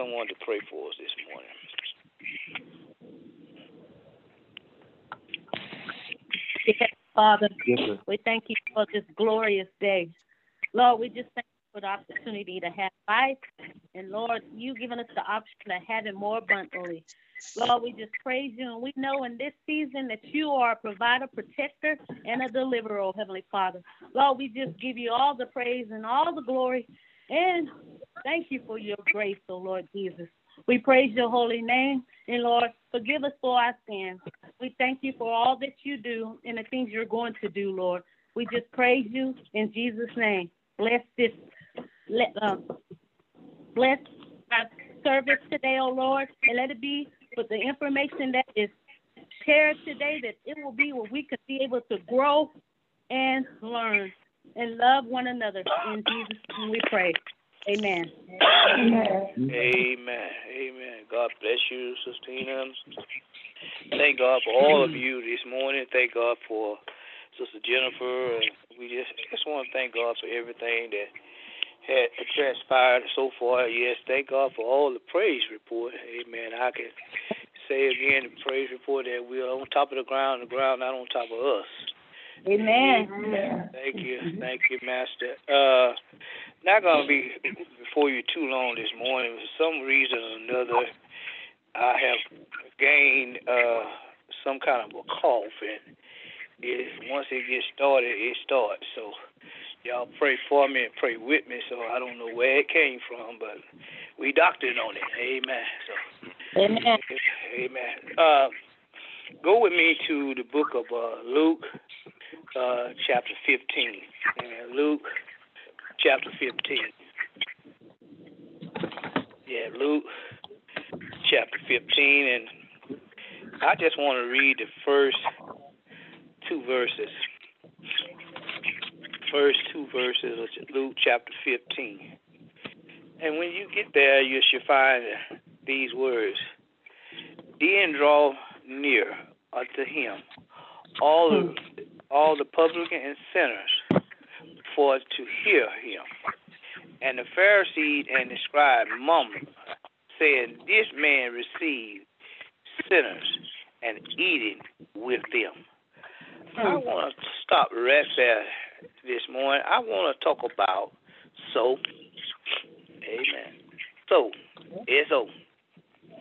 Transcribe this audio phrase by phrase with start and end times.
[0.00, 1.50] Someone to pray for us this morning?
[7.14, 10.10] Father, yes, we thank you for this glorious day.
[10.72, 13.36] Lord, we just thank you for the opportunity to have life.
[13.94, 17.04] And Lord, you've given us the option of having more abundantly.
[17.56, 18.72] Lord, we just praise you.
[18.72, 23.00] And we know in this season that you are a provider, protector, and a deliverer,
[23.00, 23.82] oh Heavenly Father.
[24.14, 26.86] Lord, we just give you all the praise and all the glory.
[27.28, 27.68] And
[28.24, 30.28] thank you for your grace, oh Lord Jesus.
[30.66, 32.04] We praise your holy name.
[32.28, 34.20] And Lord, forgive us for our sins.
[34.60, 37.74] We thank you for all that you do and the things you're going to do,
[37.74, 38.02] Lord.
[38.34, 40.50] We just praise you in Jesus' name.
[40.78, 41.32] Bless this,
[42.08, 42.64] let, um,
[43.74, 43.98] bless
[44.52, 44.66] our
[45.04, 48.70] service today, oh Lord, and let it be with the information that is
[49.44, 52.50] shared today, that it will be where we can be able to grow
[53.10, 54.12] and learn
[54.56, 55.64] and love one another.
[55.92, 57.12] In Jesus' name we pray.
[57.68, 58.10] Amen.
[58.40, 59.28] Amen.
[59.36, 60.30] Amen.
[60.48, 60.98] Amen.
[61.10, 62.72] God bless you, Sister Ina.
[63.90, 65.84] Thank God for all of you this morning.
[65.92, 66.78] Thank God for
[67.36, 68.40] Sister Jennifer.
[68.78, 71.12] We just just want to thank God for everything that
[71.86, 73.68] had transpired so far.
[73.68, 75.92] Yes, thank God for all the praise report.
[76.08, 76.56] Amen.
[76.56, 76.88] I can
[77.68, 80.80] say again the praise report that we are on top of the ground, the ground
[80.80, 81.68] not on top of us.
[82.48, 83.08] Amen.
[83.12, 83.70] Amen.
[83.72, 84.40] Thank you.
[84.40, 85.36] Thank you, Master.
[85.44, 85.92] Uh
[86.64, 87.32] not gonna be
[87.78, 89.36] before you too long this morning.
[89.36, 90.86] For some reason or another,
[91.74, 92.38] I have
[92.78, 93.84] gained uh,
[94.44, 95.96] some kind of a cough, and
[96.60, 98.84] it, once it gets started, it starts.
[98.94, 99.12] So
[99.84, 101.60] y'all pray for me and pray with me.
[101.68, 103.56] So I don't know where it came from, but
[104.18, 105.08] we doctored on it.
[105.18, 105.64] Amen.
[105.86, 106.98] So Amen.
[107.56, 107.96] Amen.
[108.18, 108.48] Uh,
[109.42, 111.64] go with me to the book of uh, Luke,
[112.58, 114.02] uh, chapter 15.
[114.42, 114.76] Amen.
[114.76, 115.06] Luke
[116.02, 116.78] chapter 15.
[119.46, 120.04] Yeah, Luke
[121.30, 122.28] chapter 15.
[122.28, 122.98] And
[123.62, 125.18] I just want to read the first
[126.48, 127.10] two verses.
[129.32, 132.16] First two verses of Luke chapter 15.
[133.22, 135.04] And when you get there, you should find
[135.66, 136.38] these words
[137.60, 138.32] Then draw
[138.66, 139.12] near
[139.52, 140.22] unto him
[141.02, 141.54] all the,
[142.10, 143.70] all the publican and sinners
[144.74, 146.04] for us to hear him.
[147.02, 149.48] And the Pharisees and the scribes mumbled,
[150.18, 152.06] saying, This man received
[152.88, 153.38] sinners
[153.82, 154.60] and eating
[154.94, 155.64] with them.
[156.56, 156.86] I hmm.
[156.86, 158.44] want to stop right there
[159.04, 159.62] this morning.
[159.66, 160.92] I want to talk about
[161.54, 161.80] soap.
[163.02, 163.60] Amen.
[164.08, 164.30] So,
[164.88, 165.26] S-O.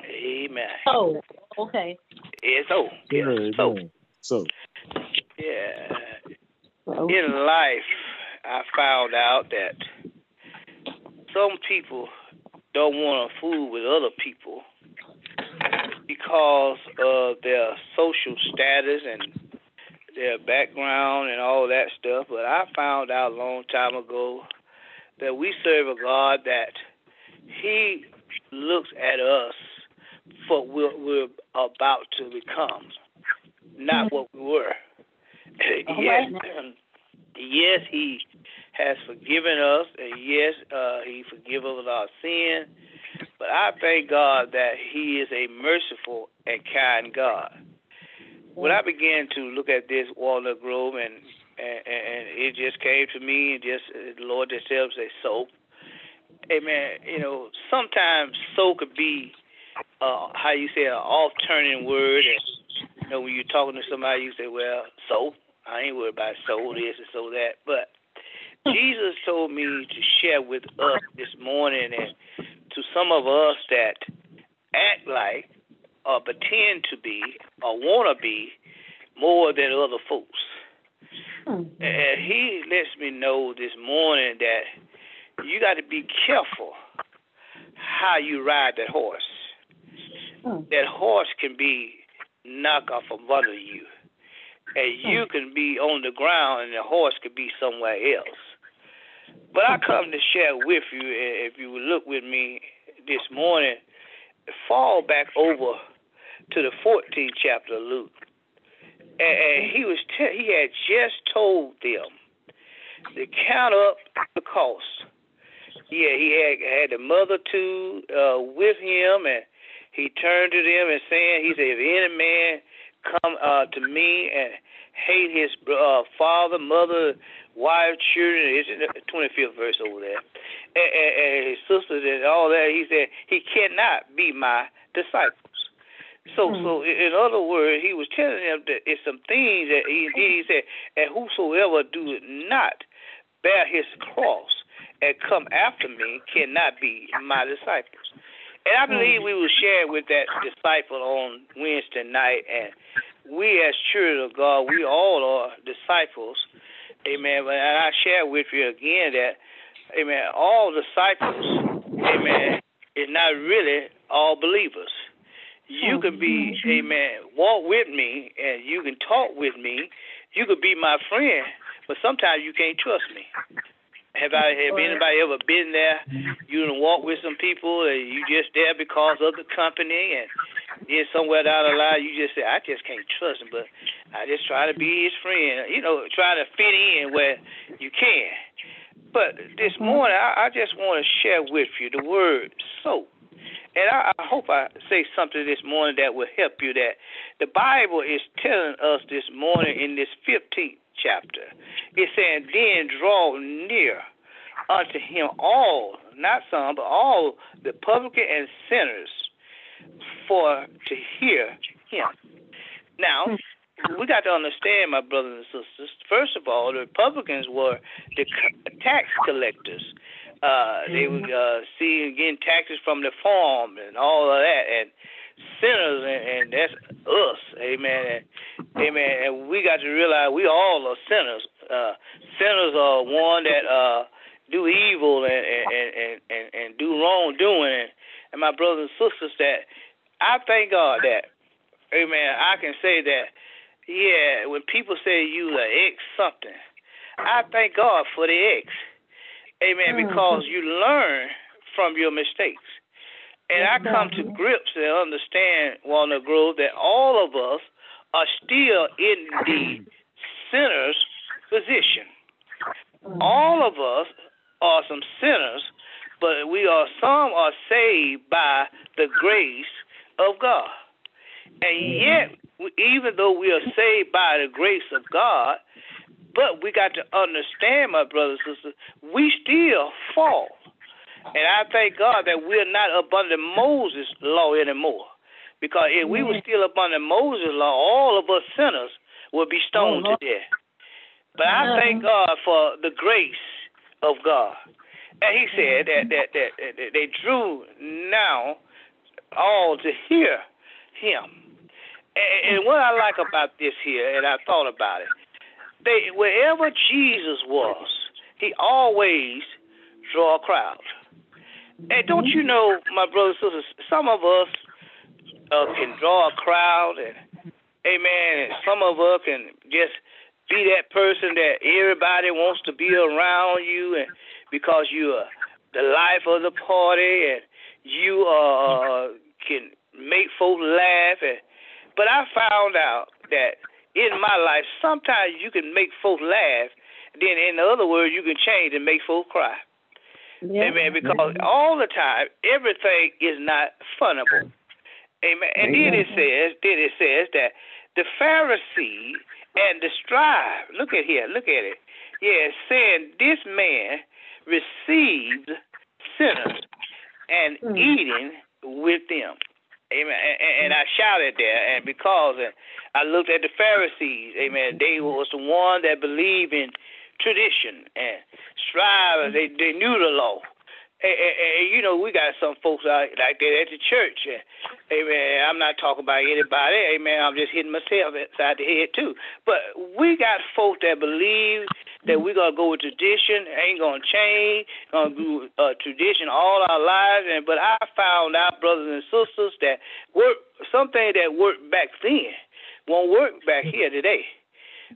[0.06, 0.68] Amen.
[0.88, 1.20] Oh,
[1.58, 1.98] okay.
[2.44, 2.88] S-O.
[3.12, 3.76] Yeah, so.
[4.22, 4.46] So.
[5.38, 5.96] Yeah.
[6.88, 7.90] In life,
[8.50, 9.76] I found out that
[11.34, 12.08] some people
[12.74, 14.64] don't want to fool with other people
[16.08, 19.50] because of their social status and
[20.16, 22.26] their background and all that stuff.
[22.28, 24.42] But I found out a long time ago
[25.20, 26.74] that we serve a God that
[27.62, 28.06] He
[28.52, 29.54] looks at us
[30.48, 32.90] for what we're about to become,
[33.78, 34.16] not mm-hmm.
[34.16, 34.74] what we were.
[36.00, 36.32] yes,
[37.36, 38.20] yes, He
[38.74, 42.66] has forgiven us, and yes, uh, He forgives us our sin.
[43.38, 47.52] But I thank God that He is a merciful and kind God.
[48.56, 51.14] When I began to look at this Walnut Grove, and
[51.60, 55.48] and, and it just came to me, and just the Lord just tells say so.
[56.52, 57.04] Amen.
[57.06, 59.34] You know, sometimes so could be
[60.02, 63.86] uh, how you say an off turning word, and you know when you're talking to
[63.90, 65.34] somebody, you say, "Well, so."
[65.70, 67.62] I ain't worried about so this and so that.
[67.66, 67.94] But
[68.74, 72.14] Jesus told me to share with us this morning and
[72.72, 73.96] to some of us that
[74.74, 75.50] act like
[76.06, 77.22] or pretend to be
[77.62, 78.50] or want to be
[79.20, 80.40] more than other folks.
[81.48, 81.82] Mm-hmm.
[81.82, 86.74] And he lets me know this morning that you got to be careful
[87.76, 89.24] how you ride that horse.
[90.46, 90.70] Mm-hmm.
[90.70, 91.94] That horse can be
[92.46, 93.86] knocked off of under you,
[94.76, 95.32] and you hmm.
[95.32, 98.40] can be on the ground, and the horse could be somewhere else.
[99.54, 102.62] But I come to share with you, if you would look with me
[103.08, 103.76] this morning,
[104.68, 105.74] fall back over
[106.52, 108.12] to the 14th chapter of Luke.
[109.20, 112.10] And, and he was te- he had just told them
[113.16, 113.98] to count up
[114.36, 115.06] the cost.
[115.90, 119.44] Yeah, he had had the mother too uh, with him, and
[119.92, 122.62] he turned to them and saying, he said, if any man
[123.04, 124.54] come uh, to me and
[124.94, 127.16] hate his uh, father, mother,
[127.56, 128.60] wife, children.
[128.60, 130.20] It's in the 25th verse over there.
[130.76, 132.70] And, and, and his sisters and all that.
[132.72, 135.50] He said he cannot be my disciples.
[136.36, 136.62] So, mm-hmm.
[136.62, 140.30] so in other words, he was telling them that it's some things that he did.
[140.30, 140.64] He said,
[141.00, 142.84] "And whosoever do not
[143.42, 144.52] bear his cross
[145.02, 148.14] and come after me cannot be my disciples."
[148.66, 148.94] And I hmm.
[148.94, 152.44] believe we will share with that disciple on Wednesday night.
[152.50, 152.72] And
[153.30, 156.38] we, as children of God, we all are disciples.
[157.08, 157.46] Amen.
[157.46, 159.40] But and I share with you again that,
[160.00, 161.46] amen, all disciples,
[161.96, 162.60] amen,
[162.96, 164.92] is not really all believers.
[165.70, 169.90] You oh, can be, amen, walk with me and you can talk with me.
[170.34, 171.46] You could be my friend,
[171.88, 173.22] but sometimes you can't trust me.
[174.20, 176.04] Have I have anybody ever been there?
[176.48, 180.28] You and walk with some people, and you just there because of the company, and
[180.88, 183.66] then somewhere down the line you just say, I just can't trust him, but
[184.12, 185.72] I just try to be his friend.
[185.72, 187.40] You know, try to fit in where
[187.80, 188.36] you can.
[189.14, 189.88] But this mm-hmm.
[189.88, 193.08] morning, I, I just want to share with you the word soap.
[193.76, 196.74] And I, I hope I say something this morning that will help you.
[196.74, 197.00] That
[197.40, 201.48] the Bible is telling us this morning in this 15th chapter.
[201.96, 204.02] It's saying, Then draw near
[204.70, 209.10] unto him all, not some, but all the publican and sinners
[210.28, 211.58] for to hear
[211.90, 212.10] him.
[213.00, 213.38] Now,
[213.98, 215.90] we got to understand, my brothers and sisters.
[216.08, 217.80] First of all, the Republicans were
[218.16, 218.26] the
[218.84, 219.84] tax collectors.
[220.44, 224.92] Uh, they were uh, seeing getting taxes from the farm and all of that, and
[225.62, 226.76] sinners, and, and that's
[227.08, 228.06] us, amen.
[228.06, 228.24] And,
[228.78, 229.12] amen.
[229.26, 231.44] And we got to realize we all are sinners.
[231.70, 231.94] Uh,
[232.40, 234.04] sinners are one that uh,
[234.52, 237.88] do evil and and, and, and, and do wrongdoing.
[237.88, 237.90] And,
[238.32, 239.66] and my brothers and sisters, that
[240.22, 241.34] I thank God that,
[241.94, 242.30] amen.
[242.38, 243.34] I can say that,
[243.88, 244.46] yeah.
[244.46, 246.58] When people say you are ex something,
[247.18, 248.70] I thank God for the ex,
[249.64, 250.08] amen, mm.
[250.08, 251.30] because you learn
[251.76, 252.64] from your mistakes.
[253.50, 257.62] And I come to grips and understand, Walnut Grove, that all of us
[258.14, 259.86] are still in the
[260.52, 260.98] sinner's
[261.50, 262.06] position.
[263.22, 264.08] All of us
[264.62, 265.64] are some sinners,
[266.22, 268.66] but we are some are saved by
[268.98, 269.74] the grace
[270.20, 270.70] of God.
[271.62, 272.36] And yet,
[272.78, 275.58] even though we are saved by the grace of God,
[276.36, 278.74] but we got to understand, my brothers and sisters,
[279.14, 280.50] we still fall.
[281.36, 285.06] And I thank God that we're not up under Moses' law anymore.
[285.62, 286.48] Because if we were mm-hmm.
[286.48, 288.92] still up under Moses' law, all of us sinners
[289.34, 290.26] would be stoned to mm-hmm.
[290.26, 290.50] death.
[291.36, 291.80] But I mm-hmm.
[291.80, 293.46] thank God for the grace
[294.02, 294.56] of God.
[295.22, 297.66] And he said that, that, that, that they drew
[298.10, 298.56] now
[299.36, 300.40] all to hear
[300.96, 301.28] him.
[302.16, 305.08] And, and what I like about this here, and I thought about it,
[305.84, 307.88] they wherever Jesus was,
[308.38, 309.44] he always
[310.14, 310.80] draw a crowd.
[311.88, 314.52] And don't you know, my brothers and sisters, some of us
[315.52, 317.16] uh, can draw a crowd, and
[317.88, 319.96] amen, and some of us can just
[320.50, 324.08] be that person that everybody wants to be around you, and
[324.52, 325.30] because you are
[325.74, 327.42] the life of the party, and
[327.84, 329.14] you uh,
[329.48, 331.22] can make folks laugh.
[331.22, 331.40] And,
[331.96, 333.62] but I found out that
[333.96, 336.70] in my life, sometimes you can make folks laugh,
[337.20, 339.56] then in other words, you can change and make folks cry.
[340.42, 340.72] Yeah.
[340.72, 340.94] Amen.
[340.94, 344.52] Because all the time, everything is not funnable.
[345.24, 345.52] Amen.
[345.56, 345.92] And Amen.
[345.92, 347.52] then it says, then it says that
[347.96, 349.20] the Pharisee
[349.56, 351.78] and the scribe, look at here, look at it.
[352.22, 354.00] Yeah, saying this man
[354.48, 355.52] received
[356.18, 356.64] sinners
[357.30, 357.78] and mm.
[357.78, 358.32] eating
[358.64, 359.36] with them.
[359.92, 360.14] Amen.
[360.14, 362.36] And, and, I shouted there, and because
[362.94, 366.70] I looked at the Pharisees, amen, they was the one that believed in
[367.22, 368.20] tradition and
[368.70, 369.34] strive.
[369.34, 370.42] They they knew the law.
[371.00, 374.28] And, and, and, you know, we got some folks out like that at the church.
[374.92, 375.48] Amen.
[375.48, 376.76] I'm not talking about anybody.
[376.92, 377.24] Amen.
[377.24, 379.16] I'm just hitting myself inside the head too.
[379.48, 379.64] But
[379.96, 381.72] we got folks that believe
[382.04, 386.84] that we're gonna go with tradition, ain't gonna change, gonna do uh, tradition all our
[386.84, 387.32] lives.
[387.32, 389.80] And but I found out, brothers and sisters, that
[390.12, 390.36] work
[390.68, 392.36] something that worked back then
[392.92, 394.28] won't work back here today.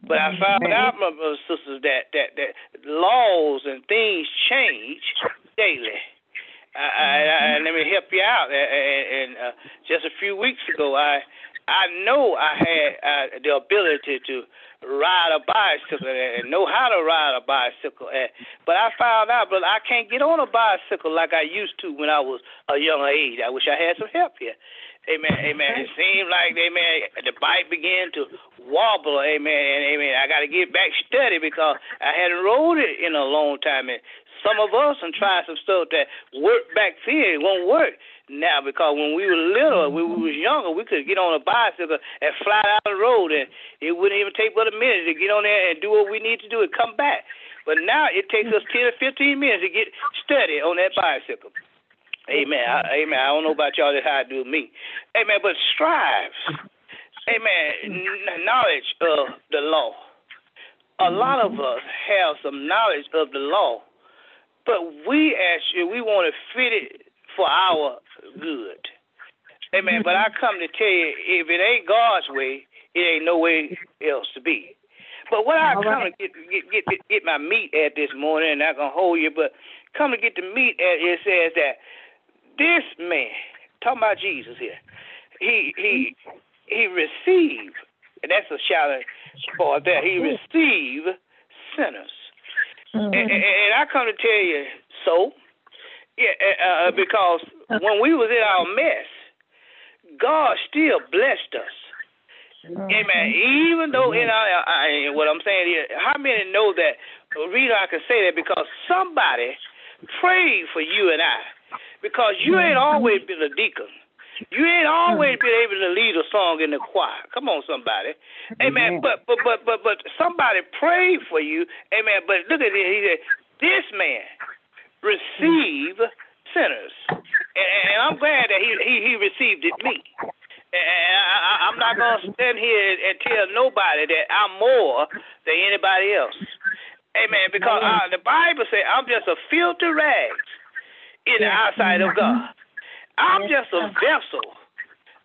[0.02, 2.52] But I found out, my brothers and sisters, that, that, that
[2.90, 5.06] laws and things change
[5.56, 6.02] daily.
[6.74, 8.50] I, I, I, let me help you out.
[8.50, 9.54] And, and uh,
[9.86, 11.22] just a few weeks ago, I
[11.68, 14.44] I know I had uh, the ability to
[14.84, 18.12] ride a bicycle and know how to ride a bicycle.
[18.12, 18.28] And,
[18.68, 21.96] but I found out, but I can't get on a bicycle like I used to
[21.96, 23.40] when I was a younger age.
[23.40, 24.60] I wish I had some help here.
[25.08, 25.36] Amen.
[25.40, 25.84] Amen.
[25.84, 28.28] It seemed like, amen, the bike began to
[28.68, 29.20] wobble.
[29.22, 29.64] Amen.
[29.76, 30.14] And amen.
[30.18, 33.90] I got to get back study because I hadn't rode it in a long time.
[33.90, 34.00] And
[34.44, 37.40] some of us and tried some stuff that worked back then.
[37.40, 37.96] It won't work
[38.28, 41.44] now because when we were little, when we was younger, we could get on a
[41.44, 43.48] bicycle and fly down the road, and
[43.80, 46.20] it wouldn't even take but a minute to get on there and do what we
[46.20, 47.24] need to do and come back.
[47.64, 49.88] But now it takes us ten or fifteen minutes to get
[50.28, 51.52] steady on that bicycle.
[52.32, 52.64] Amen.
[52.64, 53.20] I, amen.
[53.20, 53.92] I don't know about y'all.
[53.92, 54.72] That's how I do me.
[55.16, 55.40] Amen.
[55.44, 56.36] But strive.
[57.30, 58.04] Amen.
[58.44, 59.92] Knowledge of the law.
[61.00, 61.62] A lot of mm-hmm.
[61.62, 63.82] us have some knowledge of the law,
[64.66, 67.98] but we actually we want to fit it for our
[68.40, 68.84] good.
[69.74, 70.02] Amen.
[70.04, 73.78] But I come to tell you, if it ain't God's way, it ain't no way
[74.06, 74.76] else to be.
[75.32, 78.64] But what I come to get get get, get my meat at this morning, and
[78.64, 79.52] I'm gonna hold you, but
[79.98, 81.82] come to get the meat at it says that
[82.60, 83.34] this man,
[83.82, 84.78] talking about Jesus here,
[85.40, 86.16] he he
[86.66, 87.76] he received,
[88.22, 89.08] and that's a shout out
[89.58, 90.02] for that.
[90.04, 91.18] He received
[91.76, 92.16] sinners,
[92.96, 93.14] mm-hmm.
[93.14, 94.66] and, and, I come to tell you
[95.06, 95.32] so.
[96.14, 97.42] Yeah, uh, uh, because
[97.82, 99.10] when we was in our mess,
[100.22, 101.76] God still blessed us.
[102.70, 102.86] Mm-hmm.
[102.86, 103.26] Amen.
[103.34, 107.02] Even though in our, I, what I'm saying here, how many know that?
[107.34, 109.58] The reason I can say that because somebody
[110.22, 111.42] prayed for you and I
[112.02, 113.90] because you ain't always been a deacon.
[114.52, 117.24] You ain't always been able to lead a song in the choir.
[117.34, 118.18] Come on, somebody.
[118.62, 119.00] Amen.
[119.02, 121.66] But but but but but somebody prayed for you.
[121.94, 122.26] Amen.
[122.28, 122.88] But look at this.
[122.88, 123.20] He said,
[123.62, 124.26] This man
[125.04, 126.00] receive
[126.54, 126.96] sinners.
[127.10, 130.02] And, and I'm glad that he he, he received it me.
[130.74, 135.06] And I, I'm not gonna stand here and tell nobody that I'm more
[135.46, 136.38] than anybody else.
[137.14, 137.54] Amen.
[137.54, 140.50] Because uh, the Bible says I'm just a filthy rags
[141.30, 142.50] in the eyesight of God.
[143.18, 144.48] I'm just a vessel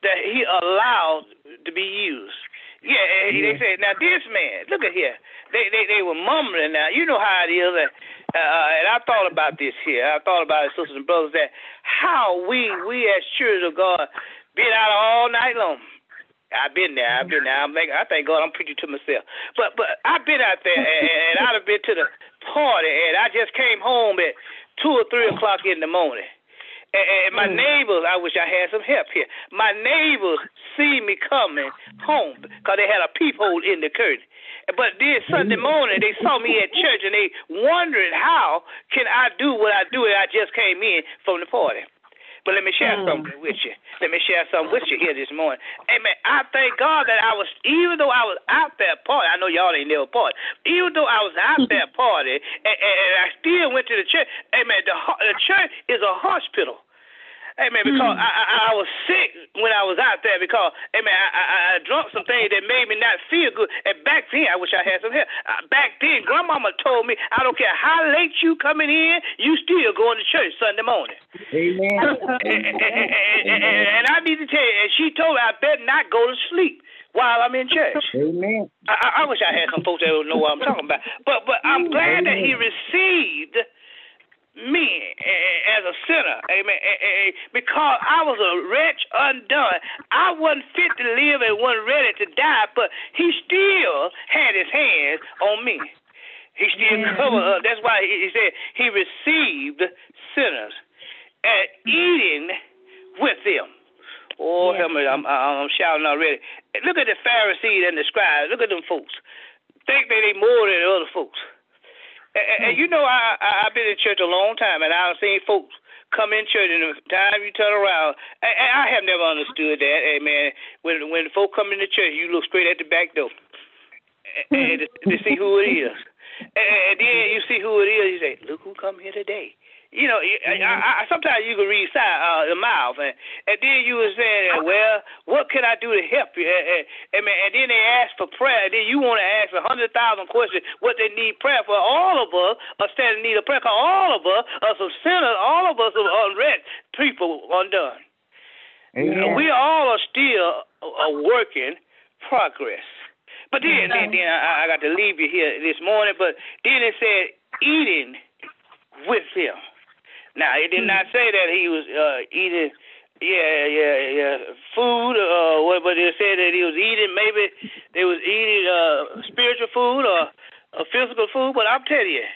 [0.02, 1.26] that He allowed
[1.64, 2.38] to be used.
[2.78, 5.18] Yeah, they said, now this man, look at here.
[5.50, 6.70] They they they were mumbling.
[6.70, 7.74] Now you know how it is.
[7.74, 10.06] Uh, uh, and I thought about this here.
[10.06, 11.50] I thought about it, sisters and brothers, that
[11.82, 14.06] how we we as children of God
[14.54, 15.82] been out all night long.
[16.54, 17.08] I've been there.
[17.08, 17.60] I've been there.
[17.60, 19.26] I'm making, I thank God I'm preaching to myself.
[19.58, 22.06] But but I've been out there and, and I've been to the
[22.54, 24.38] party and I just came home at
[24.80, 26.28] two or three o'clock in the morning.
[26.94, 27.56] And, my mm.
[27.56, 29.28] neighbors, I wish I had some help here.
[29.52, 30.40] My neighbors
[30.76, 31.68] see me coming
[32.00, 34.24] home because they had a peephole in the curtain.
[34.72, 35.68] But then Sunday mm.
[35.68, 39.84] morning, they saw me at church and they wondered how can I do what I
[39.92, 41.84] do and I just came in from the party.
[42.48, 43.04] But let me share mm.
[43.04, 43.76] something with you.
[44.00, 45.60] Let me share something with you here this morning.
[45.92, 46.16] Amen.
[46.24, 49.52] I thank God that I was, even though I was out there party, I know
[49.52, 50.32] y'all ain't never party,
[50.64, 54.24] even though I was out there party, and, and I still went to the church.
[54.56, 54.80] Amen.
[54.80, 54.96] The,
[55.28, 56.80] the church is a hospital.
[57.58, 57.82] Amen.
[57.82, 58.22] Because mm.
[58.22, 61.82] I, I, I was sick when I was out there because, amen, I, I, I
[61.82, 63.66] drunk some things that made me not feel good.
[63.82, 65.26] And back then, I wish I had some help.
[65.42, 69.58] Uh, back then, grandmama told me, I don't care how late you coming in, you
[69.58, 71.18] still going to church Sunday morning.
[71.50, 71.98] Amen.
[71.98, 75.82] and, and, and, and, I need to tell you, and she told me I better
[75.82, 76.78] not go to sleep
[77.12, 77.98] while I'm in church.
[78.14, 78.70] Amen.
[78.86, 81.02] I, I wish I had some folks that would know what I'm talking about.
[81.26, 82.30] But but I'm glad Amen.
[82.30, 83.58] that he received
[84.66, 85.14] me
[85.78, 86.78] as a sinner, amen,
[87.54, 89.78] because I was a wretch undone.
[90.10, 94.70] I wasn't fit to live and wasn't ready to die, but he still had his
[94.72, 95.78] hands on me.
[96.58, 97.62] He still covered us.
[97.62, 99.82] That's why he said he received
[100.34, 100.74] sinners
[101.46, 102.50] and eating
[103.22, 103.70] with them.
[104.38, 104.86] Oh, yeah.
[104.86, 106.38] me, I'm, I'm shouting already.
[106.86, 108.50] Look at the Pharisees and the scribes.
[108.50, 109.14] Look at them folks.
[109.86, 111.38] Think that they more than the other folks.
[112.34, 115.16] And, and you know, I, I I've been in church a long time, and I've
[115.20, 115.74] seen folks
[116.14, 119.80] come in church, and the time you turn around, and, and I have never understood
[119.80, 120.00] that.
[120.22, 123.30] Man, when when folk come into church, you look straight at the back door,
[124.50, 125.96] and, and to, to see who it is,
[126.40, 128.06] and, and then you see who it is.
[128.16, 129.56] You say, "Look who come here today."
[129.88, 130.60] You know, mm-hmm.
[130.60, 133.16] I, I, sometimes you can read side uh, the mouth, and,
[133.48, 136.44] and then you were saying, well, what can I do to help you?
[136.44, 136.84] And,
[137.16, 139.96] and, and then they ask for prayer, and then you want to ask a hundred
[139.96, 141.72] thousand questions what they need prayer for.
[141.72, 143.64] All of us are standing in need of prayer.
[143.64, 145.36] Cause all of us are some sinners.
[145.40, 146.60] All of us are unread
[146.92, 148.04] people undone.
[148.92, 149.40] Amen.
[149.40, 151.80] We all are still a working
[152.28, 152.84] progress.
[153.48, 156.12] But then, then, then I, I got to leave you here this morning.
[156.20, 157.32] But then it said
[157.64, 158.20] eating
[159.08, 159.56] with him.
[160.36, 162.70] Now it did not say that he was uh, eating.
[163.18, 164.34] Yeah, yeah, yeah.
[164.78, 165.82] Food, uh, what?
[165.82, 167.10] But it said that he was eating.
[167.18, 167.50] Maybe
[167.94, 170.30] they was eating uh, spiritual food or
[170.78, 171.58] uh, physical food.
[171.58, 172.28] But I'm telling you,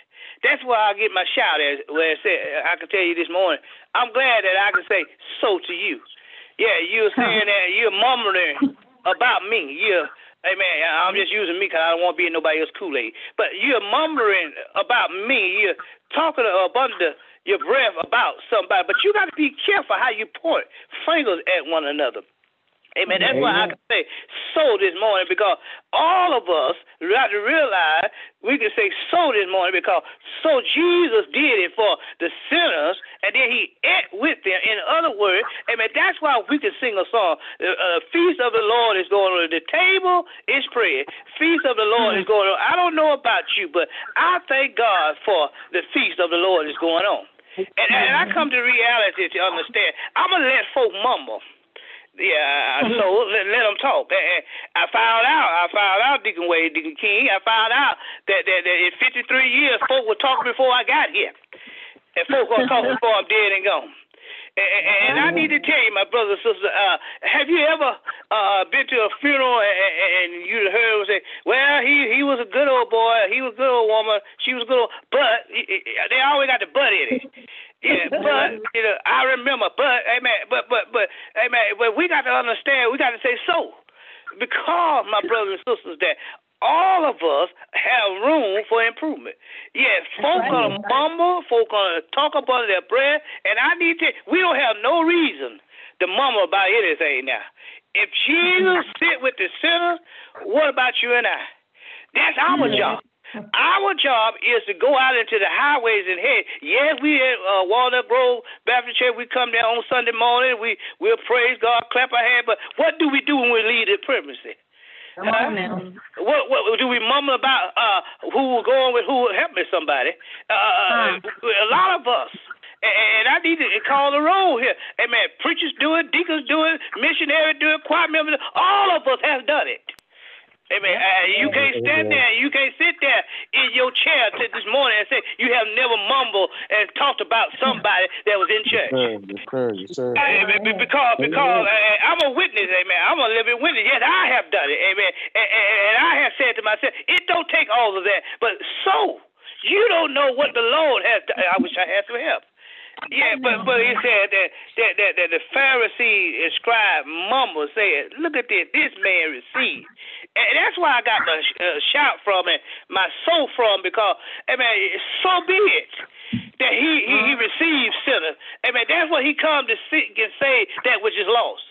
[0.43, 2.67] that's why I get my shout as where it said.
[2.67, 3.63] I can tell you this morning.
[3.95, 5.07] I'm glad that I can say
[5.39, 6.03] so to you.
[6.59, 8.75] Yeah, you're saying that you're mumbling
[9.07, 9.71] about me.
[9.79, 10.11] You're
[10.43, 12.75] Hey man, I'm just using me because I don't want to be in nobody else's
[12.75, 13.15] Kool Aid.
[13.39, 15.63] But you're mumbling about me.
[15.63, 15.79] You're
[16.11, 18.85] talking under your breath about somebody.
[18.87, 20.67] But you got to be careful how you point
[21.07, 22.23] fingers at one another.
[22.93, 23.25] Amen.
[23.25, 23.41] That's Amen.
[23.41, 24.05] why I can say
[24.53, 25.57] so this morning because
[25.97, 28.13] all of us got to realize
[28.45, 30.05] we can say so this morning because
[30.45, 34.61] so Jesus did it for the sinners and then he ate with them.
[34.61, 37.41] In other words, amen, that's why we can sing a song.
[37.65, 39.49] The uh, feast of the Lord is going on.
[39.49, 41.09] The table is spread.
[41.41, 42.61] Feast of the Lord is going on.
[42.61, 43.89] I don't know about you, but
[44.21, 47.25] I thank God for the feast of the Lord is going on.
[47.57, 49.93] And, and I come to reality to understand.
[50.17, 51.45] I'm to let folk mumble.
[52.13, 53.33] Yeah, so mm-hmm.
[53.33, 54.13] let, let them talk.
[54.13, 54.45] And
[54.77, 55.49] I found out.
[55.49, 57.33] I found out, Deacon Wade, Deacon King.
[57.33, 57.97] I found out
[58.29, 62.53] that, that, that in 53 years, folk were talking before I got here, and folk
[62.53, 63.93] were talking before I'm dead and gone.
[64.53, 67.97] And, and I need to tell you, my brother and sister, uh, have you ever
[68.29, 72.45] uh, been to a funeral and, and you heard say, "Well, he he was a
[72.45, 75.49] good old boy, he was a good old woman, she was a good old," but
[75.49, 77.25] they always got the butt in it.
[77.81, 81.97] Yeah, but you know, I remember, but hey man, but but but hey man, but
[81.97, 83.73] we got to understand, we got to say so,
[84.37, 86.21] because my brothers and sisters, that
[86.62, 89.35] all of us have room for improvement.
[89.75, 90.50] Yes, folk right.
[90.50, 94.14] gonna mumble, folk gonna talk about their breath, and I need to.
[94.31, 95.59] We don't have no reason
[96.00, 97.42] to mumble about anything now.
[97.99, 99.99] If Jesus sit with the sinners,
[100.47, 101.42] what about you and I?
[102.14, 102.78] That's our yeah.
[102.78, 102.99] job.
[103.33, 107.64] Our job is to go out into the highways and hey, yes, we at uh,
[107.64, 109.16] Walnut Grove Baptist Church.
[109.16, 110.61] We come there on Sunday morning.
[110.61, 112.44] We we'll praise God, clap our hands.
[112.44, 114.61] But what do we do when we leave the premises?
[115.16, 115.77] Come on now.
[116.18, 117.77] What, what do we mumble about?
[117.77, 118.01] Uh,
[118.33, 119.62] who will go on with who will help me?
[119.70, 120.11] Somebody.
[120.48, 122.33] Uh, uh, A lot of us.
[122.83, 124.75] And I need to call the roll here.
[124.98, 125.31] Amen.
[125.38, 128.35] Preachers do it, deacons do it, missionaries do it, choir members.
[128.57, 129.87] All of us have done it.
[130.73, 130.97] Amen.
[130.97, 132.33] Uh, you can't stand there.
[132.33, 136.49] You can't sit there in your chair this morning and say you have never mumbled
[136.73, 138.93] and talked about somebody that was in church.
[138.93, 139.69] Yes, sir.
[139.77, 140.17] Yes, sir.
[140.17, 140.65] Amen.
[140.81, 142.73] Because because uh, I'm a witness.
[142.73, 143.01] Amen.
[143.05, 143.85] I'm a living witness.
[143.85, 144.81] Yes, I have done it.
[144.81, 145.11] Amen.
[145.37, 148.25] And, and I have said to myself, it don't take all of that.
[148.41, 148.57] But
[148.89, 149.21] so
[149.69, 151.21] you don't know what the Lord has.
[151.29, 151.37] Done.
[151.39, 152.43] I wish I had some help.
[153.11, 158.15] Yeah, but but he said that that that, that the Pharisee and scribe mumble said,
[158.23, 159.91] "Look at this, this man received."
[160.33, 164.17] And that's why I got the uh, shout from and my soul from because,
[164.49, 165.93] I mean, so be it
[166.62, 168.38] that he he, he receives sinners.
[168.62, 171.67] I mean, that's what he come to seek and say that which is lost.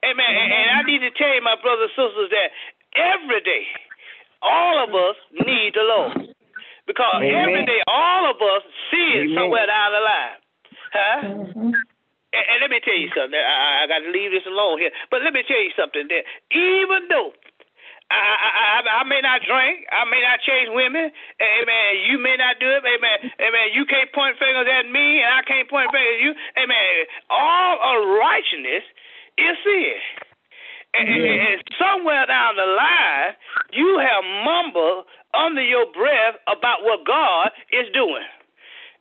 [0.00, 0.32] Amen.
[0.32, 2.48] And, and I need to tell you, my brothers and sisters, that
[2.96, 3.68] every day,
[4.40, 6.32] all of us need the Lord.
[6.88, 7.36] Because Amen.
[7.36, 10.40] every day, all of us see it somewhere down the line.
[10.92, 11.22] Huh?
[11.22, 11.72] Mm-hmm.
[12.30, 13.38] And, and, let me tell you something.
[13.38, 14.94] I, I got to leave this alone here.
[15.10, 16.06] But let me tell you something.
[16.10, 16.22] That
[16.54, 17.34] even though
[18.10, 19.86] I, I, I, may not drink.
[19.94, 21.14] I may not chase women.
[21.38, 21.90] Amen.
[22.10, 22.82] You may not do it.
[22.82, 23.30] Amen.
[23.38, 23.70] Amen.
[23.70, 26.34] You can't point fingers at me, and I can't point fingers at you.
[26.58, 27.06] Amen.
[27.30, 28.82] All unrighteousness
[29.38, 29.98] is sin.
[30.90, 33.38] And, and somewhere down the line,
[33.70, 38.26] you have mumbled under your breath about what God is doing.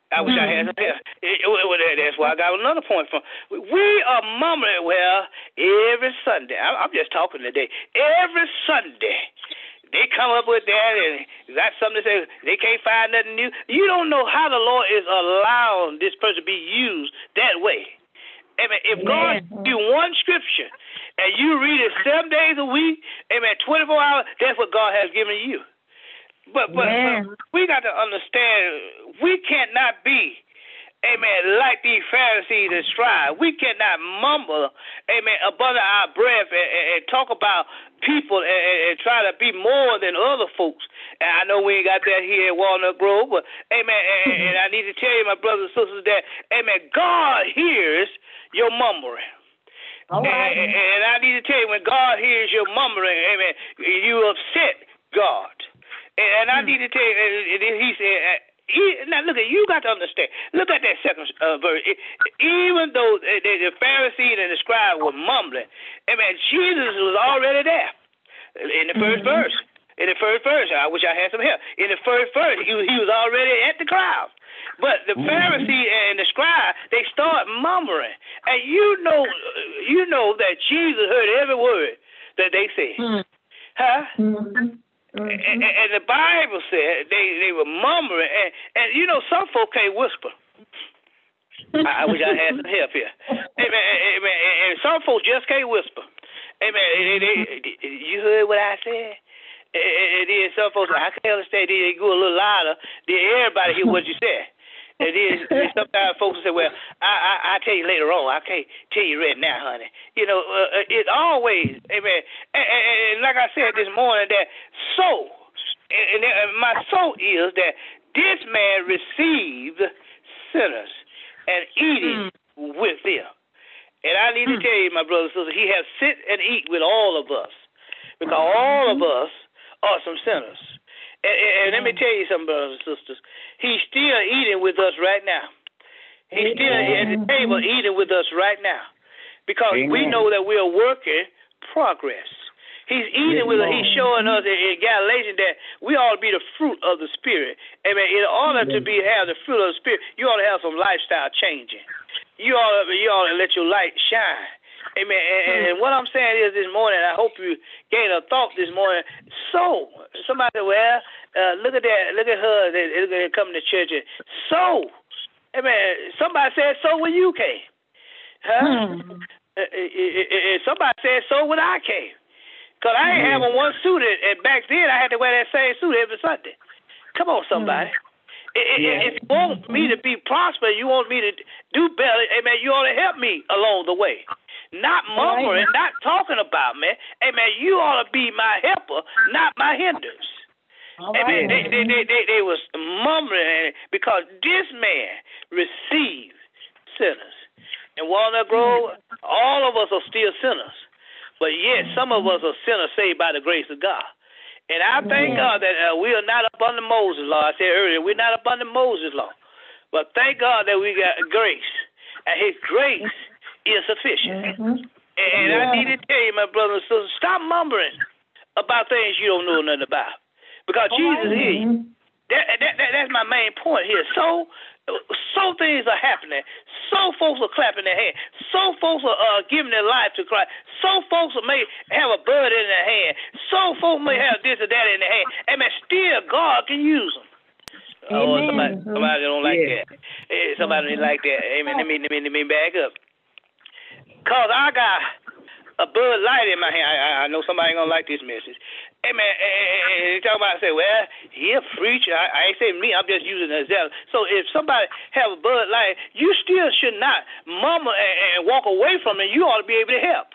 [0.09, 0.41] I wish mm-hmm.
[0.41, 1.01] I had some help.
[1.21, 3.21] That's why I got another point from.
[3.53, 6.57] We are mumbling, well, every Sunday.
[6.57, 7.69] I'm just talking today.
[7.93, 9.29] Every Sunday,
[9.93, 12.17] they come up with that and got something to say.
[12.41, 13.53] They can't find nothing new.
[13.69, 17.85] You don't know how the Lord is allowing this person to be used that way.
[18.57, 18.81] Amen.
[18.89, 20.73] If God gives you one scripture
[21.21, 22.99] and you read it seven days a week,
[23.31, 25.61] amen, 24 hours, that's what God has given you.
[26.53, 27.23] But but, yeah.
[27.25, 30.37] but we got to understand we cannot be
[30.99, 31.55] Amen.
[31.55, 34.67] Like these Pharisees and scribes, we cannot mumble,
[35.07, 37.71] amen, above our breath and, and, and talk about
[38.03, 40.83] people and, and, try to be more than other folks.
[41.23, 44.03] And I know we ain't got that here at Walnut Grove, but amen.
[44.27, 48.11] And, and I need to tell you, my brothers and sisters, that amen, God hears
[48.51, 49.23] your mumbling.
[50.11, 50.51] Right.
[50.51, 53.55] and, and I need to tell you, when God hears your mumbling, amen,
[54.03, 54.83] you upset
[55.15, 55.55] God.
[56.19, 56.67] And, I hmm.
[56.67, 58.39] need to tell you, he said, uh,
[59.09, 60.29] now look at you got to understand.
[60.53, 61.81] Look at that second uh, verse.
[62.37, 65.65] Even though the, the Pharisees and the scribe were mumbling,
[66.05, 67.91] I mean Jesus was already there
[68.61, 69.25] in the 1st mm-hmm.
[69.25, 69.55] verse.
[69.99, 71.59] In the first verse, I wish I had some help.
[71.75, 74.31] In the first verse, he, he was already at the crowd.
[74.79, 78.15] But the Pharisee and the scribe, they start murmuring,
[78.47, 79.27] and you know,
[79.89, 81.99] you know that Jesus heard every word
[82.37, 83.23] that they said, mm.
[83.75, 84.79] huh?
[85.09, 85.25] Mm-hmm.
[85.25, 89.73] And, and, the Bible said they they were murmuring, and and you know some folk
[89.73, 90.29] can't whisper.
[91.73, 93.09] I, wish I had some help here.
[93.29, 93.85] Amen.
[94.17, 94.37] Amen.
[94.69, 96.01] And some folks just can't whisper.
[96.61, 97.21] Amen.
[97.81, 99.17] You heard what I said?
[99.69, 101.69] And then some folks, I can't understand.
[101.69, 102.73] They go a little louder.
[103.05, 104.49] Then everybody hear what you said.
[104.99, 108.35] And then sometimes folks will say, "Well, I I I tell you later on.
[108.35, 109.87] I can't tell you right now, honey."
[110.19, 112.21] You know, uh, uh it always, amen.
[112.51, 112.83] And, and,
[113.15, 114.51] and like I said this morning, that
[114.99, 115.31] so,
[115.87, 117.79] and, and my soul is that
[118.11, 119.79] this man received
[120.51, 120.91] sinners
[121.47, 122.21] and eating
[122.59, 122.75] mm.
[122.75, 123.29] with them.
[124.03, 124.59] And I need mm.
[124.59, 127.31] to tell you, my brothers and sisters, he has sit and eat with all of
[127.31, 127.55] us
[128.19, 129.31] because all of us
[129.83, 130.59] are some sinners.
[131.23, 133.19] And, and let me tell you something, brothers and sisters.
[133.59, 135.51] He's still eating with us right now.
[136.31, 138.85] He's still at the table eating with us right now.
[139.49, 139.89] Because Amen.
[139.89, 141.25] we know that we are working
[141.73, 142.29] progress.
[142.85, 143.69] He's eating with us.
[143.69, 147.57] He's showing us in Galatians that we ought to be the fruit of the Spirit.
[147.85, 148.09] Amen.
[148.09, 150.73] In order to be have the fruit of the Spirit, you ought to have some
[150.73, 151.85] lifestyle changing.
[152.41, 154.49] You ought to, you ought to let your light shine.
[154.97, 155.15] Amen.
[155.15, 157.55] And, and, and what I'm saying is this morning, I hope you
[157.91, 159.03] gain a thought this morning.
[159.51, 159.87] So,
[160.27, 160.99] somebody said, well,
[161.37, 162.03] uh, look at that.
[162.17, 162.59] Look at her.
[162.73, 163.93] They, look at her coming to church.
[163.93, 164.05] And
[164.49, 164.89] so,
[165.55, 166.15] amen.
[166.17, 167.63] Somebody said so when you came.
[168.43, 168.97] Huh?
[168.97, 169.23] Hmm.
[169.55, 172.15] Uh, uh, uh, somebody said so when I came.
[172.79, 173.43] Because I ain't mm-hmm.
[173.43, 176.55] having one suit, and back then I had to wear that same suit every Sunday.
[177.19, 177.91] Come on, somebody.
[177.91, 178.07] Mm-hmm.
[178.55, 179.05] Yeah.
[179.05, 181.31] If you want me to be prosperous, you want me to
[181.75, 184.25] do better, amen, you ought to help me along the way
[184.73, 185.77] not murmuring, right.
[185.77, 186.93] not talking about me.
[187.25, 187.57] Amen.
[187.57, 189.01] You ought to be my helper,
[189.33, 190.27] not my hinders.
[191.01, 191.15] Amen.
[191.15, 191.47] Right.
[191.47, 195.17] They, they, they, they, they was murmuring because this man
[195.49, 196.37] received
[196.99, 197.37] sinners.
[197.97, 200.77] In Walnut Grove, all of us are still sinners.
[201.39, 204.03] But yet, some of us are sinners saved by the grace of God.
[204.69, 207.49] And I thank God that uh, we are not up under Moses' law.
[207.49, 209.33] I said earlier, we're not up under Moses' law.
[209.89, 211.73] But thank God that we got grace.
[212.29, 213.17] And His grace
[213.65, 214.55] is sufficient.
[214.55, 214.77] Mm-hmm.
[215.19, 215.67] And yeah.
[215.67, 217.99] I need to tell you, my brothers and sisters, stop mumbling
[218.55, 220.15] about things you don't know nothing about.
[220.63, 221.59] Because oh, Jesus is.
[222.29, 224.05] That, that, that, that's my main point here.
[224.13, 224.45] So,
[225.33, 226.45] so things are happening.
[226.93, 228.21] So folks are clapping their hands.
[228.53, 230.53] So folks are uh, giving their life to Christ.
[230.81, 233.13] So folks may have a bird in their hand.
[233.49, 235.27] So folks may have this or that in their hand.
[235.49, 237.27] And man, still God can use them.
[238.13, 239.85] Oh, somebody, somebody don't like yeah.
[239.85, 239.99] that.
[240.29, 241.01] Hey, somebody mm-hmm.
[241.01, 241.41] like that.
[241.45, 241.77] Amen.
[241.77, 242.93] Let me, let me, let me back up.
[244.25, 244.99] Cause I got
[245.79, 246.85] a Bud Light in my hand.
[246.85, 248.59] I, I know somebody gonna like this message.
[248.99, 252.11] Hey man, and, talk about I say, well, he a preacher.
[252.11, 252.91] I, I ain't saying me.
[252.91, 253.95] I'm just using an example.
[254.11, 258.67] So if somebody have a Bud Light, you still should not murmur and, and walk
[258.67, 259.31] away from it.
[259.31, 260.29] You ought to be able to help.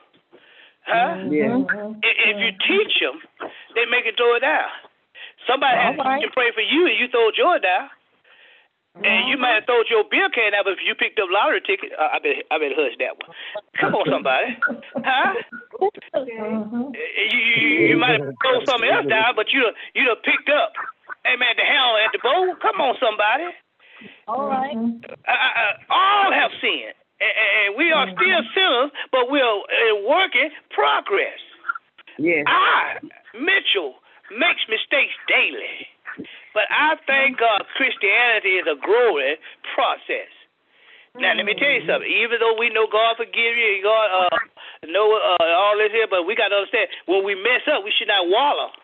[0.89, 1.29] Huh?
[1.29, 1.33] Mm-hmm.
[1.33, 1.61] Yeah.
[2.09, 3.21] If you teach them,
[3.77, 4.69] they make it throw it down.
[5.45, 6.25] Somebody has right.
[6.25, 7.93] to pray for you, and you throw joy down.
[9.03, 11.61] And you might have thrown your beer can out, but if you picked up lottery
[11.67, 13.35] ticket, uh, I bet I bet hush that one.
[13.75, 14.55] Come on, somebody,
[15.03, 15.35] huh?
[16.15, 16.31] Okay.
[16.31, 16.95] You
[17.35, 19.67] you, you might have thrown something else down, but you
[19.99, 20.79] you have picked up.
[21.27, 22.55] Hey man, the hell at the bowl.
[22.63, 23.51] Come on, somebody.
[24.29, 24.79] All right.
[24.79, 30.55] Uh, uh, all have sinned, and, and we are still sinners, but we're uh, working
[30.71, 31.43] progress.
[32.19, 32.47] Yeah.
[32.47, 33.03] I
[33.35, 33.99] Mitchell
[34.31, 35.91] makes mistakes daily.
[36.55, 39.37] But I thank God Christianity is a growing
[39.75, 40.31] process.
[41.15, 42.11] Now let me tell you something.
[42.11, 44.39] Even though we know God forgive you, God uh,
[44.91, 47.95] know uh, all this here, but we got to understand when we mess up, we
[47.95, 48.75] should not wallow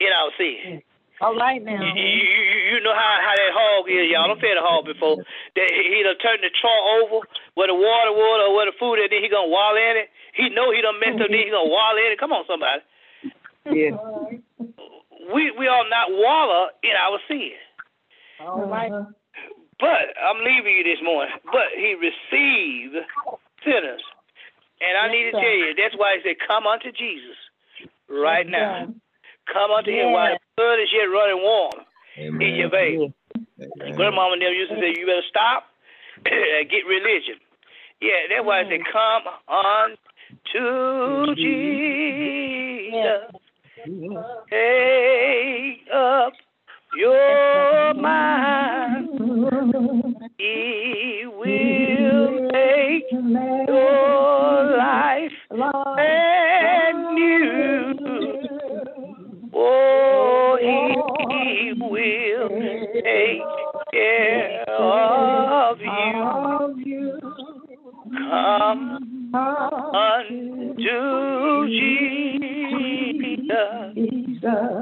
[0.00, 0.80] in our sin.
[1.20, 1.76] All right now.
[1.76, 4.32] You, you, you know how, how that hog is, y'all.
[4.32, 5.20] Don't fed a hog before.
[5.52, 7.28] That he done turned the trough over
[7.60, 10.08] where the water was or where the food is, then he gonna wallow in it.
[10.32, 12.16] He know he done messed up, then he gonna wallow in it.
[12.16, 12.80] Come on, somebody.
[13.68, 14.40] Yeah
[15.34, 17.52] we we are not wallow in our sin.
[18.40, 18.92] All right.
[19.80, 21.32] But I'm leaving you this morning.
[21.44, 22.96] But he received
[23.64, 24.02] sinners.
[24.80, 25.40] And I yes, need to sir.
[25.40, 27.36] tell you, that's why he said, Come unto Jesus
[28.08, 28.86] right yes, now.
[28.86, 28.92] Sir.
[29.52, 30.04] Come unto yes.
[30.04, 31.84] him while the blood is yet running warm
[32.18, 32.40] Amen.
[32.40, 33.12] in your veins.
[33.96, 35.64] Grandmama never used to say, You better stop
[36.24, 37.36] and get religion.
[38.00, 43.39] Yeah, that's why I said, Come unto Jesus.
[43.84, 43.92] Take
[45.94, 46.34] up
[46.98, 49.08] your mind.
[50.36, 57.94] He will make your life brand new.
[59.54, 62.48] Oh, he will
[63.02, 63.42] take
[63.92, 65.78] care of
[66.78, 67.18] you.
[68.12, 68.99] Come
[74.42, 74.79] Jesus.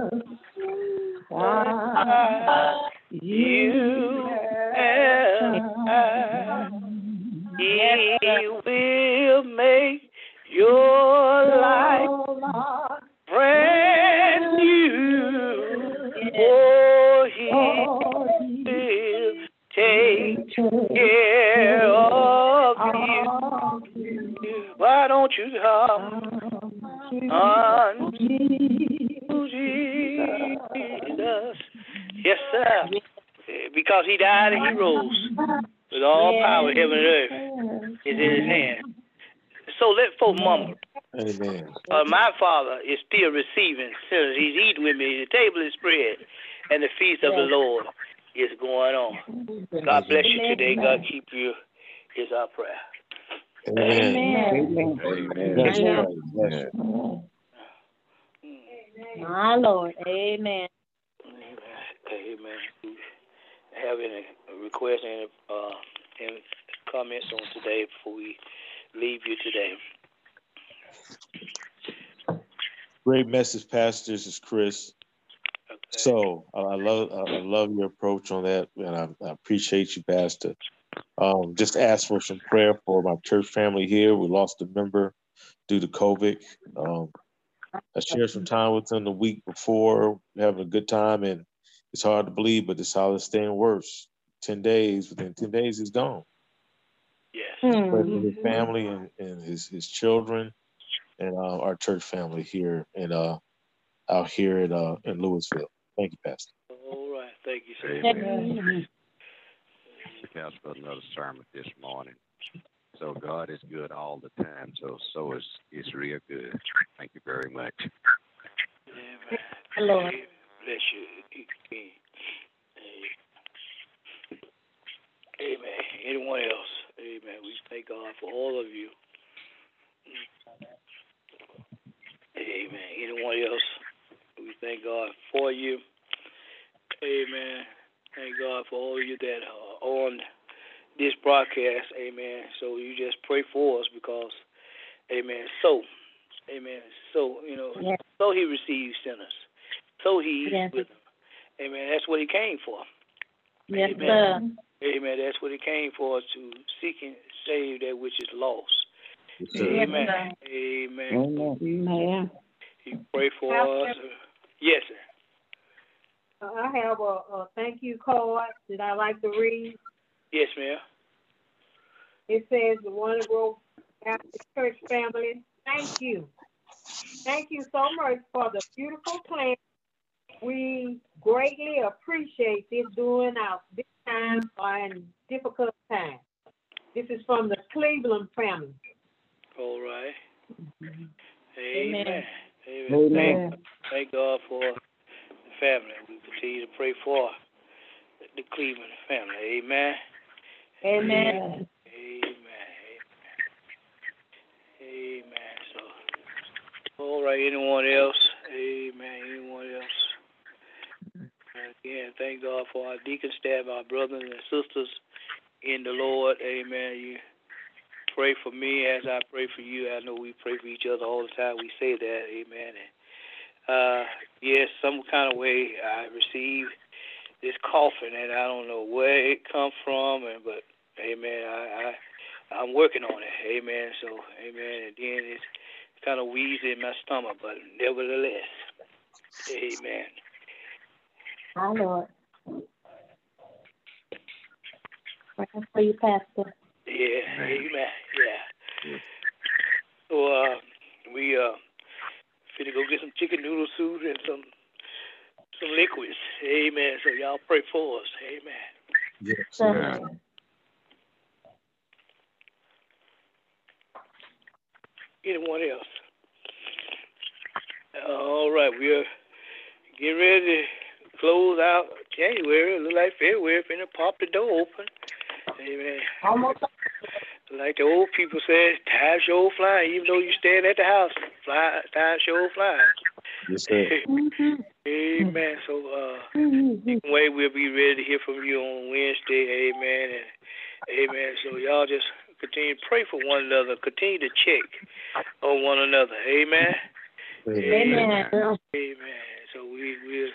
[41.91, 44.37] Uh, my father is still receiving sinners.
[44.39, 45.25] He's eating with me.
[45.25, 46.17] The table is spread,
[46.71, 47.87] and the feast of the Lord
[48.35, 49.19] is going on.
[49.85, 50.77] God bless you today.
[50.77, 51.53] God keep you.
[52.17, 52.75] Is our prayer.
[53.69, 54.55] Amen.
[54.55, 55.01] Amen.
[55.05, 56.07] Amen.
[56.35, 57.23] Amen.
[59.21, 59.95] My Lord.
[60.07, 60.69] Amen.
[61.25, 61.59] Amen.
[62.13, 62.97] Amen.
[63.73, 64.27] Have any
[64.63, 65.71] requests, any, uh,
[66.21, 66.43] any
[66.91, 68.37] comments on today before we
[68.95, 69.75] leave you today?
[73.09, 74.13] Great message, Pastor.
[74.13, 74.93] This is Chris.
[75.71, 75.79] Okay.
[75.93, 80.05] So uh, I love I love your approach on that, and I, I appreciate you,
[80.05, 80.57] Pastor.
[81.17, 84.15] Um, just ask for some prayer for my church family here.
[84.15, 85.15] We lost a member
[85.69, 86.37] due to COVID.
[86.77, 87.09] Um,
[87.97, 91.47] I shared some time with them the week before, having a good time, and
[91.95, 94.07] it's hard to believe, but it's how it's staying worse.
[94.43, 96.25] Ten days, within ten days, he's gone.
[97.33, 97.57] yes.
[97.63, 98.43] Pray for his Mhm.
[98.43, 100.53] family and, and his his children,
[101.19, 103.39] and uh, our church family here and uh,
[104.09, 105.71] out here at uh, in Louisville.
[105.97, 106.53] Thank you, Pastor.
[106.71, 107.31] All right.
[107.45, 107.89] Thank you, sir.
[108.09, 108.87] Amen.
[110.35, 112.15] That's for another sermon this morning.
[112.99, 114.73] So God is good all the time.
[114.81, 116.59] So so is is real good.
[116.99, 117.75] Thank you very much.
[118.89, 119.39] Amen.
[119.79, 120.15] Lord.
[120.65, 121.07] Bless you.
[125.41, 125.85] Amen.
[126.05, 126.73] Anyone else?
[126.99, 127.39] Amen.
[127.43, 128.91] We thank God for all of you.
[132.49, 132.89] Amen.
[132.97, 133.67] Anyone else?
[134.39, 135.79] We thank God for you.
[137.03, 137.65] Amen.
[138.17, 140.21] Thank God for all of you that are on
[140.99, 141.93] this broadcast.
[141.97, 142.45] Amen.
[142.61, 144.33] So you just pray for us because,
[145.13, 145.47] Amen.
[145.63, 145.83] So,
[146.51, 146.81] Amen.
[147.13, 147.99] So you know, Yes.
[148.19, 149.35] so He receives sinners.
[150.03, 150.73] So He is Yes.
[150.73, 150.97] with them.
[151.61, 151.91] Amen.
[151.91, 152.85] That's what He came for.
[153.69, 154.09] Yes, Amen.
[154.09, 154.41] sir.
[154.97, 155.19] Amen.
[155.19, 158.78] That's what He came for to seek and save that which is lost.
[159.39, 159.65] Yes, sir.
[159.65, 160.33] Yes, Amen.
[160.47, 161.15] Amen.
[161.15, 161.59] Amen.
[161.63, 162.31] Amen.
[162.85, 163.97] He pray for us.
[164.61, 164.95] Yes, sir.
[166.41, 169.77] Uh, I have a, a thank you card that I like to read.
[170.33, 170.79] Yes, ma'am.
[172.29, 173.57] It says, the one Grove
[174.05, 176.29] Baptist Church family, thank you.
[177.25, 179.57] Thank you so much for the beautiful plan.
[180.43, 186.19] We greatly appreciate this during our big time and difficult time.
[186.95, 188.75] This is from the Cleveland family.
[189.59, 190.15] All right.
[191.59, 192.07] Amen.
[192.07, 192.25] Amen.
[192.69, 192.93] Amen.
[192.93, 193.51] Amen.
[193.51, 195.99] Thank, thank God for the family.
[196.09, 197.31] We continue to pray for
[198.37, 199.35] the Cleveland family.
[199.59, 199.95] Amen.
[200.85, 201.35] Amen.
[201.35, 201.67] Amen.
[201.91, 202.29] Amen.
[204.81, 205.55] Amen.
[205.75, 207.41] So, all right.
[207.45, 208.17] Anyone else?
[208.55, 209.21] Amen.
[209.27, 209.99] Anyone else?
[211.83, 214.89] Again, thank God for our deacon staff, our brothers and sisters
[215.65, 216.37] in the Lord.
[216.41, 216.95] Amen.
[217.01, 217.17] You
[218.19, 219.95] pray for me as I pray for you.
[219.95, 221.55] I know we pray for each other all the time.
[221.57, 222.21] We say that.
[222.27, 222.75] Amen.
[222.75, 222.91] And,
[223.71, 224.05] uh,
[224.43, 226.73] yes, some kind of way I received
[227.41, 230.67] this coughing, and I don't know where it come from, and but
[230.99, 231.47] Amen.
[231.47, 231.95] I,
[232.51, 233.63] I I'm working on it.
[233.63, 233.93] Amen.
[234.03, 234.09] So,
[234.43, 234.91] Amen.
[234.91, 235.45] And then it's
[236.05, 238.51] kind of wheezy in my stomach, but nevertheless,
[239.49, 240.07] Amen.
[241.55, 242.09] My Lord.
[245.37, 246.53] Praying for you, Pastor.
[246.89, 247.93] Yeah, amen.
[248.19, 248.99] Yeah.
[250.09, 250.55] So uh,
[251.15, 251.53] we uh,
[252.59, 254.43] finna go get some chicken noodle soup and some
[255.61, 256.17] some liquids.
[256.45, 256.99] Amen.
[257.05, 258.07] So y'all pray for us.
[258.27, 258.55] Amen.
[259.21, 259.37] Yes.
[259.51, 260.01] Sir.
[265.25, 265.87] Anyone else?
[268.09, 269.05] All right, we are
[269.99, 272.77] getting ready to close out January.
[272.77, 274.87] It look like February finna pop the door open.
[275.61, 275.99] Amen.
[276.23, 276.61] Almost.
[277.57, 279.95] Like the old people said, time sure flying.
[279.95, 281.13] Even though you staying at the house,
[281.45, 282.93] fly, time sure flying.
[283.49, 284.05] Yes, sir.
[284.89, 285.57] Amen.
[285.67, 286.19] So, uh,
[287.09, 289.73] way we'll be ready to hear from you on Wednesday.
[289.73, 290.21] Amen.
[290.21, 290.29] And
[290.89, 291.35] amen.
[291.45, 292.05] So y'all just
[292.41, 293.77] continue to pray for one another.
[293.83, 294.69] Continue to check
[295.43, 296.17] on one another.
[296.29, 296.75] Amen.
[297.49, 298.29] Amen.
[298.33, 299.25] Amen.
[299.55, 300.33] So we we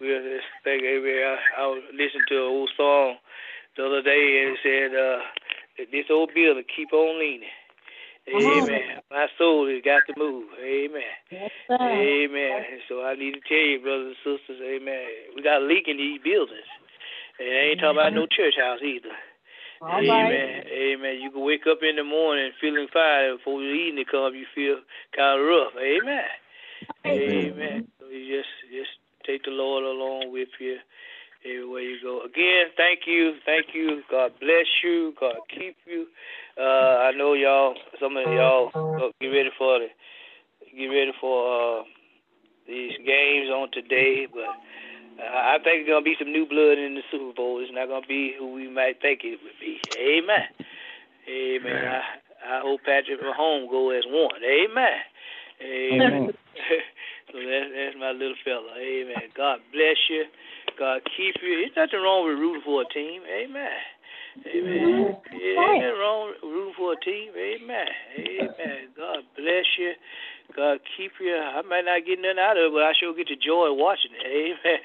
[0.00, 0.82] we just think.
[0.82, 1.22] Amen.
[1.22, 3.16] I, I was listening to an old song
[3.76, 5.22] the other day and it said, uh,
[5.78, 7.48] "This old building keep on leaning."
[8.28, 9.00] Amen.
[9.10, 10.48] My soul has got to move.
[10.60, 11.16] Amen.
[11.30, 12.64] Yes, Amen.
[12.88, 15.32] So I need to tell you, brothers and sisters, amen.
[15.34, 16.68] We got a leak in these buildings.
[17.38, 19.14] And I ain't talking about no church house either.
[19.80, 20.28] All amen.
[20.28, 20.66] right.
[20.66, 21.20] Amen.
[21.22, 24.82] You can wake up in the morning feeling fine before the evening comes you feel
[25.14, 25.72] kind of rough.
[25.78, 26.28] Amen.
[27.06, 27.88] Amen.
[28.00, 28.90] So you just just
[29.24, 30.78] take the Lord along with you
[31.44, 32.22] everywhere you go.
[32.22, 34.02] Again, thank you, thank you.
[34.10, 35.14] God bless you.
[35.20, 36.06] God keep you.
[36.58, 37.74] Uh, I know y'all.
[38.00, 39.88] Some of y'all uh, get ready for the
[40.76, 41.82] get ready for uh,
[42.66, 44.54] these games on today, but.
[45.18, 47.58] Uh, I think it's gonna be some new blood in the Super Bowl.
[47.58, 49.82] It's not gonna be who we might think it would be.
[49.98, 50.46] Amen.
[51.28, 51.84] Amen.
[51.90, 52.00] I,
[52.46, 54.38] I hope Patrick Mahomes go as one.
[54.46, 55.02] Amen.
[55.60, 56.30] Amen.
[57.32, 58.78] so that's that's my little fella.
[58.78, 59.26] Amen.
[59.36, 60.24] God bless you.
[60.78, 61.58] God keep you.
[61.58, 63.22] There's nothing wrong with rooting for a team.
[63.26, 63.78] Amen.
[64.46, 65.16] Amen.
[65.34, 67.32] Yeah, nothing wrong with rooting for a team.
[67.34, 67.90] Amen.
[68.18, 68.94] Amen.
[68.96, 69.92] God bless you.
[70.56, 71.34] God keep you.
[71.34, 73.76] I might not get nothing out of it, but I sure get the joy of
[73.76, 74.24] watching it.
[74.24, 74.80] Amen.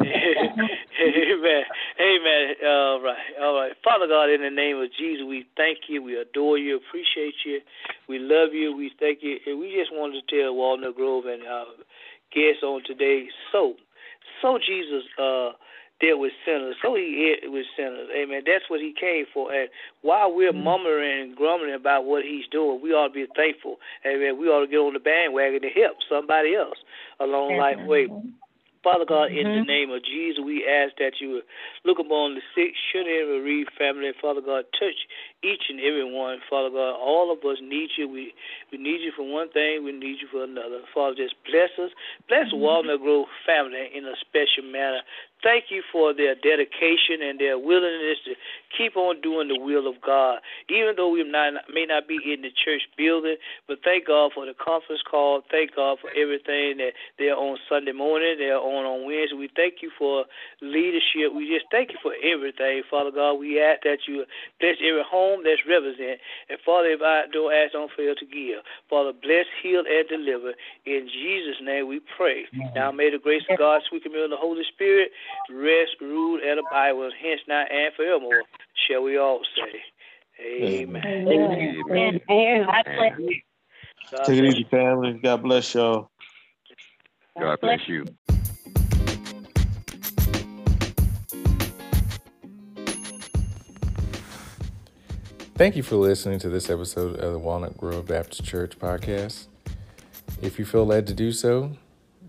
[1.02, 1.64] Amen.
[2.00, 2.44] Amen.
[2.64, 3.28] All right.
[3.42, 3.72] All right.
[3.82, 6.02] Father God, in the name of Jesus, we thank you.
[6.02, 6.78] We adore you.
[6.78, 7.60] Appreciate you.
[8.08, 8.74] We love you.
[8.76, 9.36] We thank you.
[9.46, 11.66] And we just wanted to tell Walnut Grove and our
[12.34, 13.74] guests on today, so,
[14.42, 15.52] so Jesus, uh,
[16.00, 16.76] dealt with sinners.
[16.82, 18.08] So he ate with sinners.
[18.14, 18.42] Amen.
[18.46, 19.52] That's what he came for.
[19.52, 19.68] And
[20.02, 23.76] while we're murmuring and grumbling about what he's doing, we ought to be thankful.
[24.06, 24.38] Amen.
[24.38, 26.78] We ought to get on the bandwagon to help somebody else
[27.20, 28.08] along life way.
[28.84, 29.72] Father God, in the mm-hmm.
[29.72, 31.48] name of Jesus, we ask that you would
[31.88, 34.12] look upon the sick, should ever read family.
[34.20, 35.08] Father God, touch
[35.40, 36.44] each and every one.
[36.52, 38.04] Father God, all of us need you.
[38.04, 38.36] We
[38.70, 40.84] we need you for one thing, we need you for another.
[40.92, 41.96] Father, just bless us.
[42.28, 45.00] Bless Walnut Grove family in a special manner.
[45.44, 48.32] Thank you for their dedication and their willingness to
[48.72, 50.40] keep on doing the will of God,
[50.72, 53.36] even though we not, may not be in the church building.
[53.68, 55.42] But thank God for the conference call.
[55.52, 58.40] Thank God for everything that they're on Sunday morning.
[58.40, 59.36] They're on on Wednesday.
[59.36, 60.24] We thank you for
[60.64, 61.36] leadership.
[61.36, 63.36] We just thank you for everything, Father God.
[63.36, 64.24] We ask that you
[64.64, 66.24] bless every home that's represented.
[66.48, 68.64] And Father, if I don't ask, don't fail to give.
[68.88, 70.56] Father, bless, heal, and deliver.
[70.88, 72.48] In Jesus' name we pray.
[72.74, 75.12] Now may the grace of God, sweet communion of the Holy Spirit,
[75.50, 78.42] rest, rule, and abide with us hence now and forevermore.
[78.88, 79.80] Shall we all say?
[80.40, 81.04] Amen.
[81.06, 82.20] Amen.
[82.30, 82.66] Amen.
[82.66, 83.40] God bless you.
[84.10, 85.20] God Take it easy, family.
[85.22, 86.10] God bless y'all.
[87.38, 88.04] God bless you.
[95.56, 99.46] Thank you for listening to this episode of the Walnut Grove Baptist Church podcast.
[100.42, 101.76] If you feel led to do so,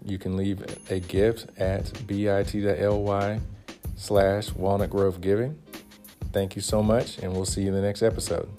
[0.06, 3.40] you can leave a gift at bit.ly
[3.96, 5.58] slash walnut grove giving.
[6.32, 8.50] Thank you so much, and we'll see you in the next episode.